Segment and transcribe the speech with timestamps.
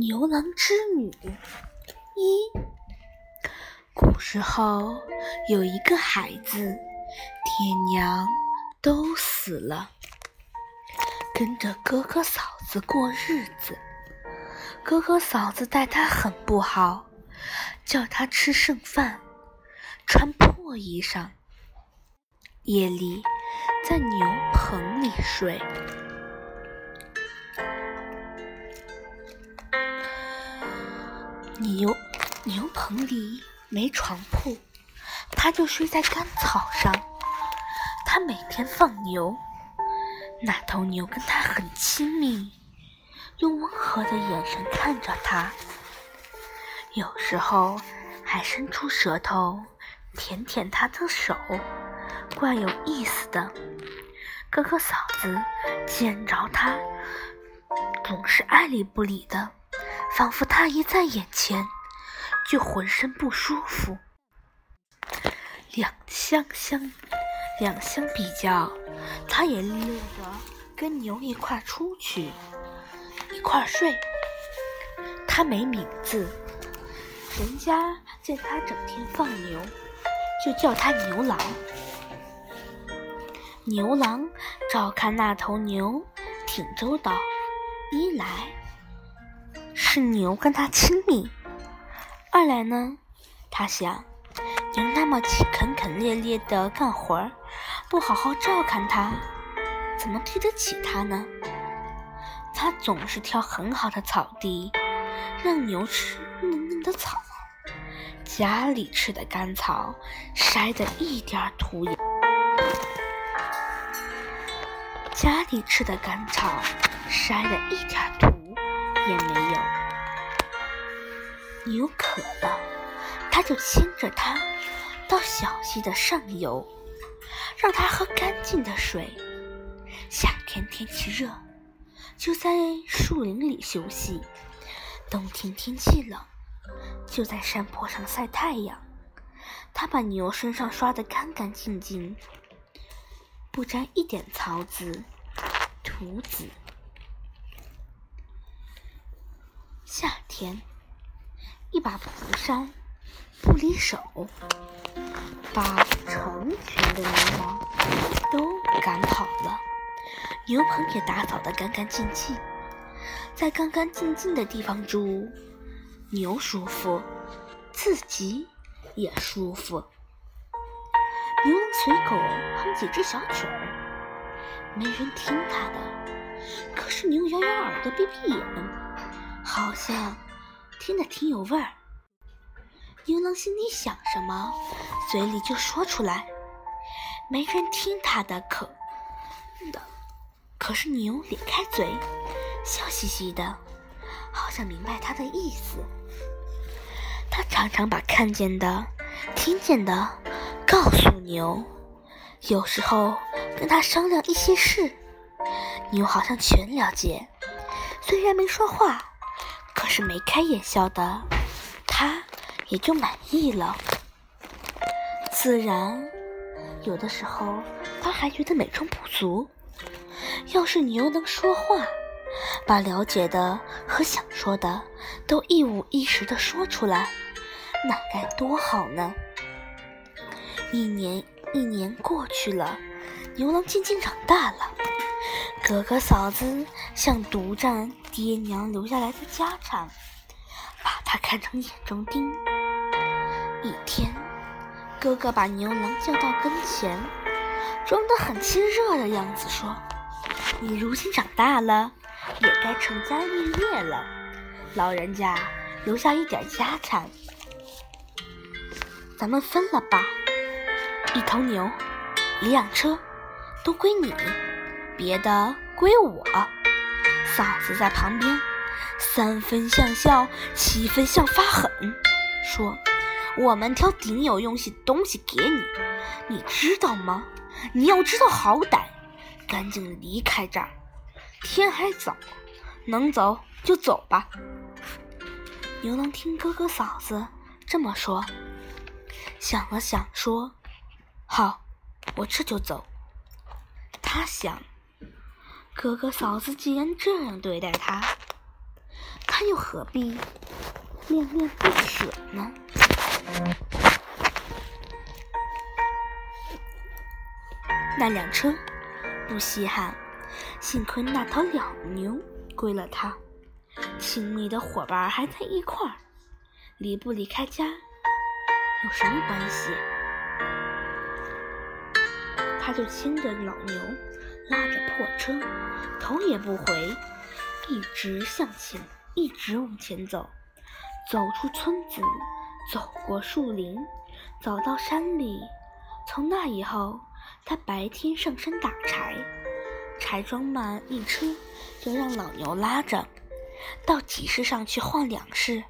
[0.00, 1.10] 牛郎织女
[2.16, 2.50] 一。
[3.92, 4.96] 古时候
[5.50, 8.26] 有一个孩子，爹娘
[8.80, 9.90] 都死了，
[11.34, 13.76] 跟着哥哥嫂子过日子。
[14.82, 17.04] 哥哥嫂子待他很不好，
[17.84, 19.20] 叫他吃剩饭，
[20.06, 21.28] 穿破衣裳，
[22.62, 23.22] 夜里
[23.86, 25.60] 在牛棚里睡。
[31.60, 31.94] 牛
[32.44, 34.56] 牛棚里没床铺，
[35.32, 36.90] 他就睡在干草上。
[38.06, 39.36] 他每天放牛，
[40.42, 42.50] 那头牛跟他很亲密，
[43.36, 45.52] 用温和的眼神看着他，
[46.94, 47.78] 有时候
[48.24, 49.62] 还伸出舌头
[50.14, 51.36] 舔舔他的手，
[52.36, 53.52] 怪有意思的。
[54.48, 55.38] 哥哥嫂子
[55.86, 56.74] 见着他，
[58.02, 59.50] 总是爱理不理的。
[60.20, 61.66] 仿佛他一在眼前，
[62.46, 63.96] 就浑身不舒服。
[65.72, 66.92] 两相相，
[67.58, 68.70] 两相比较，
[69.26, 69.86] 他也乐
[70.18, 70.30] 得
[70.76, 72.30] 跟牛一块出去，
[73.32, 73.98] 一块睡。
[75.26, 76.28] 他没名字，
[77.38, 79.58] 人家见他整天放牛，
[80.44, 81.38] 就叫他牛郎。
[83.64, 84.28] 牛郎
[84.70, 86.04] 照看那头牛，
[86.46, 87.10] 挺周到。
[87.90, 88.26] 一来。
[89.82, 91.28] 是牛跟他亲密，
[92.30, 92.98] 二来呢，
[93.50, 94.04] 他想
[94.76, 97.32] 牛那么勤恳烈烈的干活儿，
[97.88, 99.10] 不好好照看他，
[99.98, 101.24] 怎么对得起他呢？
[102.54, 104.70] 他总是挑很好的草地，
[105.42, 107.20] 让牛吃嫩嫩的草，
[108.22, 109.92] 家里吃的干草
[110.36, 111.96] 筛得一点土也，
[115.14, 116.48] 家里吃的干草
[117.08, 118.28] 筛得一点土
[119.08, 119.39] 也没
[121.70, 122.58] 牛渴了，
[123.30, 124.36] 他就牵着它
[125.08, 126.66] 到小溪的上游，
[127.56, 129.08] 让它喝干净的水。
[130.10, 131.30] 夏天天气热，
[132.18, 132.50] 就在
[132.88, 134.20] 树林里休息；
[135.08, 136.20] 冬天天气冷，
[137.06, 138.82] 就在山坡上晒太阳。
[139.72, 142.16] 他把牛身上刷得干干净净，
[143.52, 145.04] 不沾一点草籽、
[145.84, 146.48] 土籽。
[149.84, 150.60] 夏天。
[151.72, 152.68] 一把蒲扇
[153.40, 153.98] 不离手，
[155.54, 155.62] 把
[156.04, 157.08] 成群的牛
[157.38, 157.60] 羊
[158.32, 158.44] 都
[158.82, 159.56] 赶跑了。
[160.48, 162.36] 牛棚也打扫得干干净净，
[163.36, 165.28] 在干干净净的地方住，
[166.10, 167.00] 牛舒服，
[167.70, 168.48] 自己
[168.96, 169.76] 也舒服。
[171.44, 172.16] 牛能随口
[172.58, 175.78] 哼几只小曲儿，没人听他的，
[176.74, 178.44] 可是牛摇摇耳朵，闭闭眼，
[179.44, 180.16] 好像。
[180.80, 181.74] 听得挺有味儿，
[183.04, 184.50] 牛郎心里想什么，
[185.12, 186.26] 嘴里就说出来，
[187.30, 188.64] 没人听他的，可
[189.70, 189.82] 的，
[190.56, 191.86] 可是牛咧开嘴，
[192.64, 193.54] 笑嘻嘻的，
[194.32, 195.84] 好像明白他的意思。
[197.30, 198.86] 他常常把看见的、
[199.36, 200.18] 听见的
[200.66, 201.62] 告诉牛，
[202.48, 203.18] 有时候
[203.58, 204.90] 跟他商量一些事，
[205.92, 207.28] 牛好像全了解，
[208.00, 209.09] 虽然没说话。
[209.80, 211.22] 可是眉开眼笑的，
[211.86, 212.22] 他
[212.68, 213.74] 也就满意了。
[215.32, 216.06] 自然，
[216.82, 217.62] 有的时候
[218.02, 219.48] 他还觉得美中不足。
[220.52, 221.86] 要是牛能说话，
[222.66, 223.58] 把了解的
[223.88, 224.82] 和想说的
[225.26, 227.08] 都一五一十的说出来，
[227.88, 229.14] 那该多好呢！
[230.72, 231.24] 一年
[231.54, 232.78] 一年过去了，
[233.34, 234.70] 牛郎渐渐长大了。
[235.62, 239.88] 哥哥嫂子想独占爹娘留下来的家产，
[240.82, 242.32] 把他看成眼中钉。
[243.62, 244.10] 一天，
[244.98, 246.98] 哥哥把牛郎叫到跟前，
[247.86, 249.76] 装得很亲热的样子说
[250.60, 251.92] ：“你如今长大了，
[252.40, 254.04] 也该成家立业了。
[254.74, 255.38] 老人家
[255.84, 257.08] 留下一点家产，
[259.18, 260.02] 咱们分了吧。
[261.14, 261.70] 一头牛，
[262.40, 262.98] 一辆车，
[263.62, 264.14] 都归你。”
[265.00, 266.22] 别的归我，
[267.34, 268.38] 嫂子在旁边，
[268.98, 271.70] 三分像笑，七分像发狠，
[272.44, 272.76] 说
[273.38, 275.62] ：“我们挑顶有用西东西给你，
[276.28, 277.24] 你知道吗？
[277.72, 278.82] 你要知道好歹，
[279.48, 280.68] 赶紧离开这儿，
[281.44, 282.14] 天还早，
[282.84, 284.28] 能走就走吧。”
[285.80, 287.26] 牛郎听哥哥嫂子
[287.66, 288.22] 这么说，
[289.38, 290.52] 想了想，说
[291.24, 291.62] ：“好，
[292.16, 292.86] 我这就走。”
[294.02, 294.62] 他想。
[295.74, 298.02] 哥哥嫂子既然这样对待他，
[299.26, 300.18] 他又何必
[301.08, 302.52] 恋恋不舍呢？
[307.98, 308.54] 那辆车
[309.28, 309.94] 不稀罕，
[310.60, 312.18] 幸亏那头老牛
[312.54, 313.16] 归了他。
[313.98, 315.94] 亲密的伙伴还在一块儿，
[316.78, 319.70] 离不离开家有什么关系？
[322.60, 323.80] 他就牵着老牛，
[324.50, 325.32] 拉着破车，
[326.00, 326.96] 头也不回，
[327.68, 328.80] 一直向前，
[329.14, 330.28] 一直往前走，
[331.08, 332.02] 走出村子，
[332.72, 333.76] 走过树林，
[334.42, 335.40] 走到山里。
[336.08, 336.98] 从那以后，
[337.44, 339.14] 他白天上山打柴，
[340.00, 341.24] 柴装满一车，
[341.80, 343.06] 就让老牛拉着。
[343.86, 345.62] 到集市上去换粮食，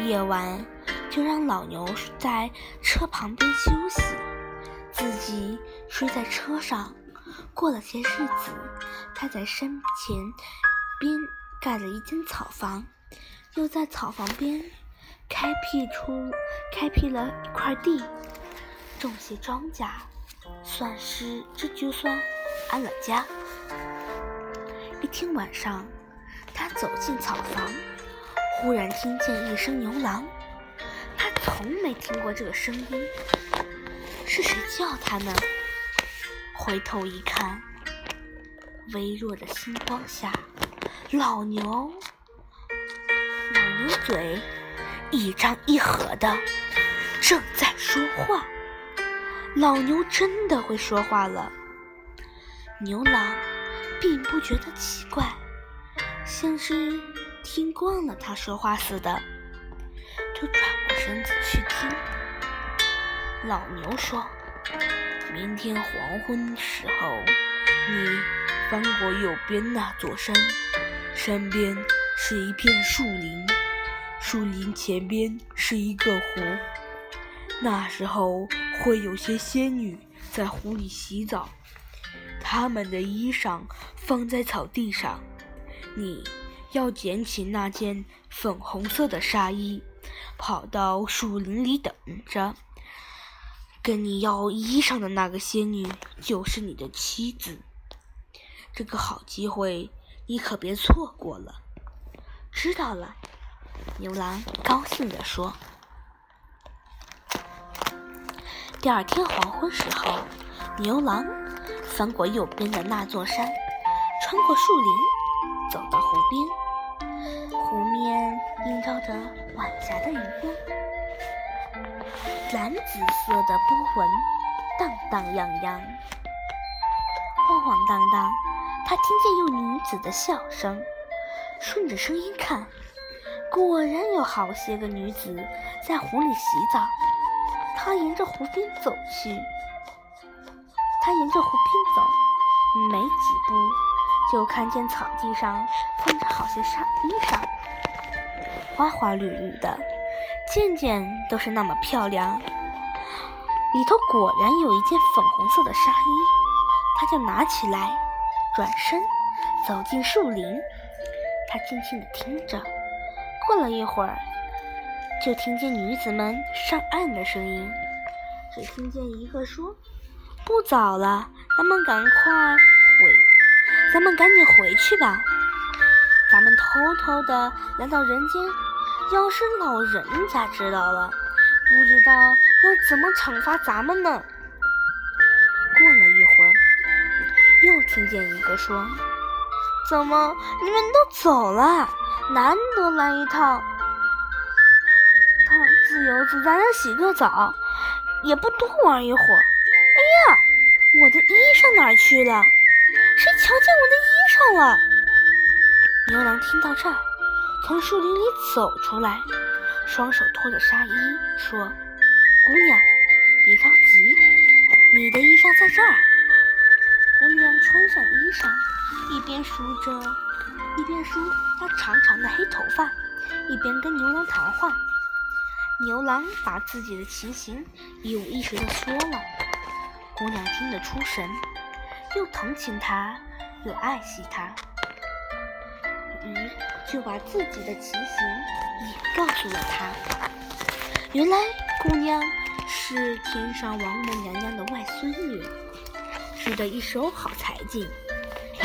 [0.00, 0.66] 夜晚
[1.08, 1.86] 就让老牛
[2.18, 2.50] 在
[2.82, 4.02] 车旁边休息，
[4.90, 5.56] 自己
[5.88, 6.92] 睡在车上。
[7.54, 8.52] 过了些日子，
[9.14, 10.16] 他在山前
[11.00, 11.16] 边
[11.60, 12.84] 盖了一间草房，
[13.54, 14.62] 又在草房边
[15.28, 16.30] 开辟出
[16.72, 18.02] 开辟了一块地，
[18.98, 19.88] 种些庄稼，
[20.62, 22.20] 算是这就算
[22.70, 23.24] 安了家。
[25.00, 25.84] 一天晚上。
[26.54, 27.66] 他走进草房，
[28.60, 30.22] 忽然听见一声牛郎。
[31.16, 33.08] 他从没听过这个声音，
[34.26, 35.32] 是谁叫他呢？
[36.64, 37.60] 回头一看，
[38.94, 40.32] 微弱的星光下，
[41.10, 41.60] 老牛，
[43.52, 44.40] 老牛嘴
[45.10, 46.38] 一张一合的，
[47.20, 48.46] 正在说话。
[49.56, 51.50] 老牛真的会说话了。
[52.80, 53.34] 牛郎
[54.00, 55.24] 并不觉得奇怪。
[56.24, 56.92] 像是
[57.42, 59.20] 听惯了他说话似的，
[60.40, 61.90] 就转过身子去听。
[63.48, 64.24] 老牛说
[65.32, 67.16] ：“明天黄昏时候，
[67.88, 68.06] 你
[68.70, 70.36] 翻过右边那座山，
[71.14, 71.74] 山边
[72.18, 73.46] 是一片树林，
[74.20, 76.42] 树林前边是一个湖。
[77.62, 78.46] 那时候
[78.82, 79.98] 会有些仙女
[80.30, 81.48] 在湖里洗澡，
[82.38, 83.62] 她们的衣裳
[83.96, 85.18] 放在草地上。”
[85.96, 86.22] 你
[86.72, 89.82] 要捡起那件粉红色的纱衣，
[90.36, 91.94] 跑到树林里等
[92.26, 92.54] 着。
[93.82, 95.90] 跟你要衣裳的那个仙女
[96.20, 97.58] 就是你的妻子。
[98.72, 99.90] 这个好机会，
[100.28, 101.56] 你可别错过了。
[102.52, 103.16] 知道了，
[103.98, 105.52] 牛郎高兴地说。
[108.80, 110.20] 第二天黄昏时候，
[110.78, 111.24] 牛郎
[111.82, 113.36] 翻过右边的那座山，
[114.22, 114.92] 穿过树林。
[115.72, 117.10] 走到湖边，
[117.64, 119.12] 湖面映照着
[119.56, 120.54] 晚霞的余光，
[122.52, 124.08] 蓝紫色的波纹
[124.78, 125.80] 荡荡漾漾，
[127.48, 128.30] 晃晃荡荡。
[128.84, 130.78] 他听见有女子的笑声，
[131.60, 132.66] 顺着声音看，
[133.50, 135.34] 果然有好些个女子
[135.88, 136.40] 在湖里洗
[136.70, 136.86] 澡。
[137.74, 139.34] 他沿着湖边走去，
[141.02, 142.02] 他沿着湖边走，
[142.90, 143.08] 没几
[143.48, 143.54] 步。
[144.30, 145.66] 就看见草地上
[145.98, 147.40] 放着好些纱衣裳，
[148.76, 149.78] 花花绿绿的，
[150.54, 152.38] 件件都是那么漂亮。
[152.38, 156.12] 里头果然有一件粉红色的纱衣，
[157.00, 157.96] 他就拿起来，
[158.54, 159.00] 转身
[159.66, 160.44] 走进树林。
[161.48, 162.62] 他静静地听着，
[163.46, 164.18] 过了一会儿，
[165.24, 167.70] 就听见女子们上岸的声音。
[168.54, 169.74] 只听见一个说
[170.44, 172.58] ：“不早了，咱们赶快回。”
[173.92, 175.18] 咱们赶紧回去吧，
[176.30, 178.42] 咱们偷偷的来到人间，
[179.12, 181.10] 要是老人家知道了，
[181.68, 184.10] 不知道要怎么惩罚咱们呢。
[184.10, 186.52] 过了一会儿，
[187.66, 188.86] 又听见一个说
[189.90, 191.86] ：“怎么你们都走了？
[192.30, 193.62] 难得来一趟，
[195.46, 195.56] 他
[195.88, 197.54] 自由自在的洗个澡，
[198.22, 199.42] 也不多玩一会儿。
[199.96, 200.00] 哎
[200.32, 200.38] 呀，
[201.02, 202.42] 我的衣裳哪去了？”
[203.16, 204.78] 谁瞧见我的衣裳了？
[206.08, 206.96] 牛郎听到这儿，
[207.64, 208.20] 从树林里
[208.54, 209.20] 走出来，
[209.86, 210.90] 双手托着纱衣，
[211.38, 211.60] 说
[212.44, 212.78] ：“姑娘，
[213.44, 214.16] 别着急，
[214.92, 215.94] 你的衣裳在这儿。”
[217.20, 218.50] 姑娘穿上衣裳，
[219.12, 219.92] 一边梳着，
[220.76, 221.20] 一边梳
[221.60, 222.90] 她长长的黑头发，
[223.48, 224.72] 一边跟牛郎谈话。
[225.86, 227.64] 牛郎把自己的情形
[228.02, 229.20] 一五一十地说了，
[230.16, 231.28] 姑娘听得出神。
[232.16, 233.16] 又同情他，
[233.64, 234.52] 又爱惜他，
[236.24, 236.50] 于
[236.90, 238.26] 就把自己的情形
[238.86, 239.90] 也告诉了他。
[241.12, 241.36] 原来
[241.82, 242.20] 姑娘
[242.68, 245.42] 是天上王母娘娘的外孙女，
[246.38, 247.86] 织的一手好才镜，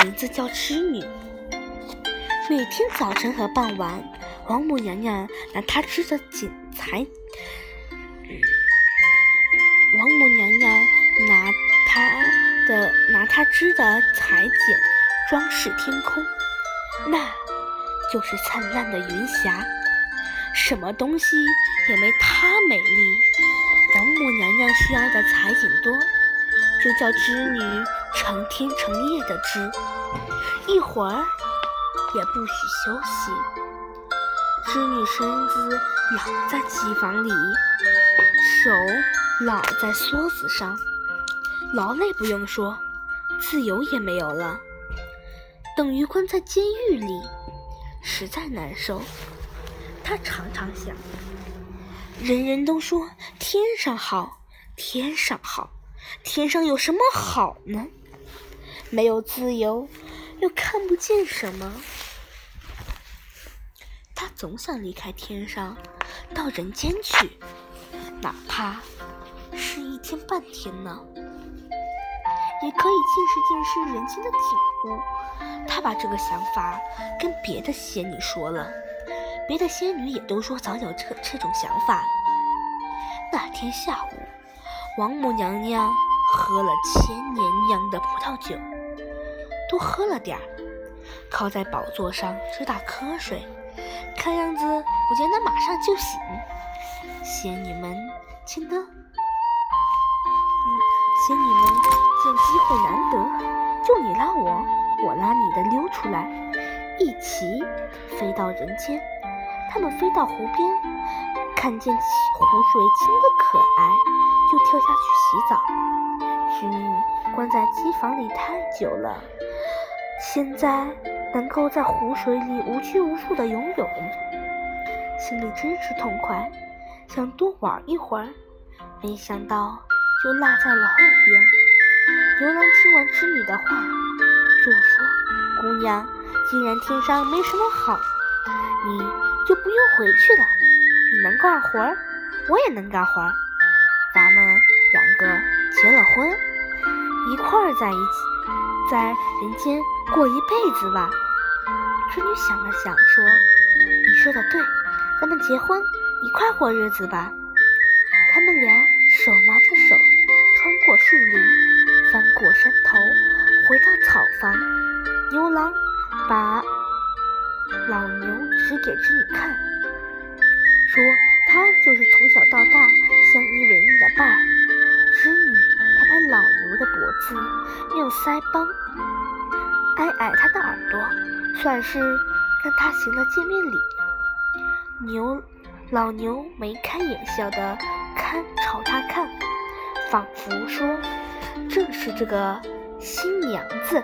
[0.03, 1.03] 名字叫织女。
[2.49, 4.01] 每天早晨和傍晚，
[4.47, 7.05] 王母娘娘拿她织的锦裁，
[9.97, 10.81] 王母娘娘
[11.27, 11.51] 拿
[11.85, 12.09] 她
[12.67, 14.79] 的拿她织的彩剪
[15.29, 16.23] 装饰天空，
[17.09, 17.17] 那
[18.11, 19.65] 就是灿烂的云霞，
[20.53, 21.25] 什么东西
[21.89, 23.17] 也没它美丽。
[23.95, 25.91] 王母娘娘需要的彩锦多，
[26.83, 27.59] 就叫织女
[28.15, 29.71] 成天成夜的织，
[30.67, 31.25] 一会儿
[32.15, 32.51] 也不许
[32.85, 33.31] 休息。
[34.71, 35.79] 织女身子
[36.15, 37.29] 老在机房里，
[38.63, 38.71] 手
[39.45, 40.77] 老在梭子上，
[41.73, 42.77] 劳累不用说，
[43.39, 44.59] 自由也没有了，
[45.75, 47.21] 等于关在监狱里，
[48.09, 49.01] 实在难受。
[50.01, 50.95] 他常常想。
[52.23, 54.41] 人人都说天上好，
[54.77, 55.69] 天上好，
[56.23, 57.85] 天上有什么好呢？
[58.89, 59.89] 没有自由，
[60.39, 61.71] 又看不见什么。
[64.15, 65.75] 他总想离开天上，
[66.33, 67.37] 到人间去，
[68.21, 68.79] 哪怕
[69.53, 71.05] 是一天半天呢，
[72.63, 74.39] 也可以见识见识人间的景
[74.85, 75.16] 物。
[75.67, 76.79] 他把这个想法
[77.19, 78.67] 跟别的仙女说了。
[79.47, 82.01] 别的仙女也都说早有这这种想法。
[83.31, 84.07] 那天下午，
[84.97, 85.93] 王母娘娘
[86.33, 88.57] 喝了千年酿的葡萄酒，
[89.69, 90.43] 多喝了点儿，
[91.31, 93.45] 靠在宝座上直打瞌睡，
[94.17, 96.19] 看样子不见得马上就醒。
[97.23, 97.95] 仙女们
[98.45, 98.87] 见得，嗯，
[101.25, 101.63] 仙女们
[102.23, 103.15] 见机会难得，
[103.85, 104.65] 就你拉我，
[105.05, 106.29] 我拉你的溜出来，
[106.99, 107.63] 一起
[108.19, 108.99] 飞到人间。
[109.69, 110.57] 他们飞到湖边，
[111.55, 113.91] 看见湖水清的可爱，
[114.51, 115.61] 就跳下去洗澡。
[116.59, 116.89] 织女
[117.35, 119.21] 关在机房里太久了，
[120.19, 120.87] 现在
[121.33, 123.87] 能够在湖水里无拘无束的游泳，
[125.19, 126.49] 心里真是痛快，
[127.07, 128.27] 想多玩一会儿，
[129.03, 129.77] 没想到
[130.23, 131.39] 就落在了后边。
[132.39, 133.63] 牛郎听完织女的话，
[134.67, 135.05] 就说
[135.61, 136.05] ：“姑娘，
[136.49, 137.97] 既然天上没什么好，
[138.85, 138.99] 你……”
[139.47, 140.45] 就不用回去了。
[140.59, 141.79] 你能干活，
[142.49, 143.21] 我也能干活，
[144.13, 144.43] 咱们
[144.91, 145.39] 两个
[145.71, 146.29] 结了婚，
[147.31, 149.05] 一块儿在一起，在
[149.41, 149.81] 人间
[150.13, 151.09] 过一辈子吧。
[152.11, 153.23] 织女想了想，说
[154.05, 154.59] ：“你说的对，
[155.21, 155.81] 咱们结婚，
[156.21, 157.31] 一块过日子吧。”
[158.29, 158.73] 他们俩
[159.09, 162.97] 手拉着手，穿过树林，翻过山头，
[164.41, 164.53] 房。
[165.31, 165.73] 牛郎
[166.29, 166.63] 把。
[167.89, 168.27] 老牛
[168.57, 169.49] 指给织女看，
[170.87, 171.03] 说
[171.49, 172.79] 他就是从小到大
[173.33, 174.37] 相依为命的伴。
[175.13, 175.53] 织女
[175.99, 177.35] 拍拍老牛的脖子，
[177.97, 178.65] 用腮帮
[179.97, 181.99] 挨挨他的耳朵，算是
[182.63, 183.77] 跟他行了见面礼。
[185.05, 185.43] 牛
[185.91, 187.77] 老牛眉开眼笑的
[188.15, 189.27] 看朝他看，
[190.09, 190.87] 仿佛说
[191.69, 192.61] ：“正是这个
[193.07, 194.03] 新娘子。”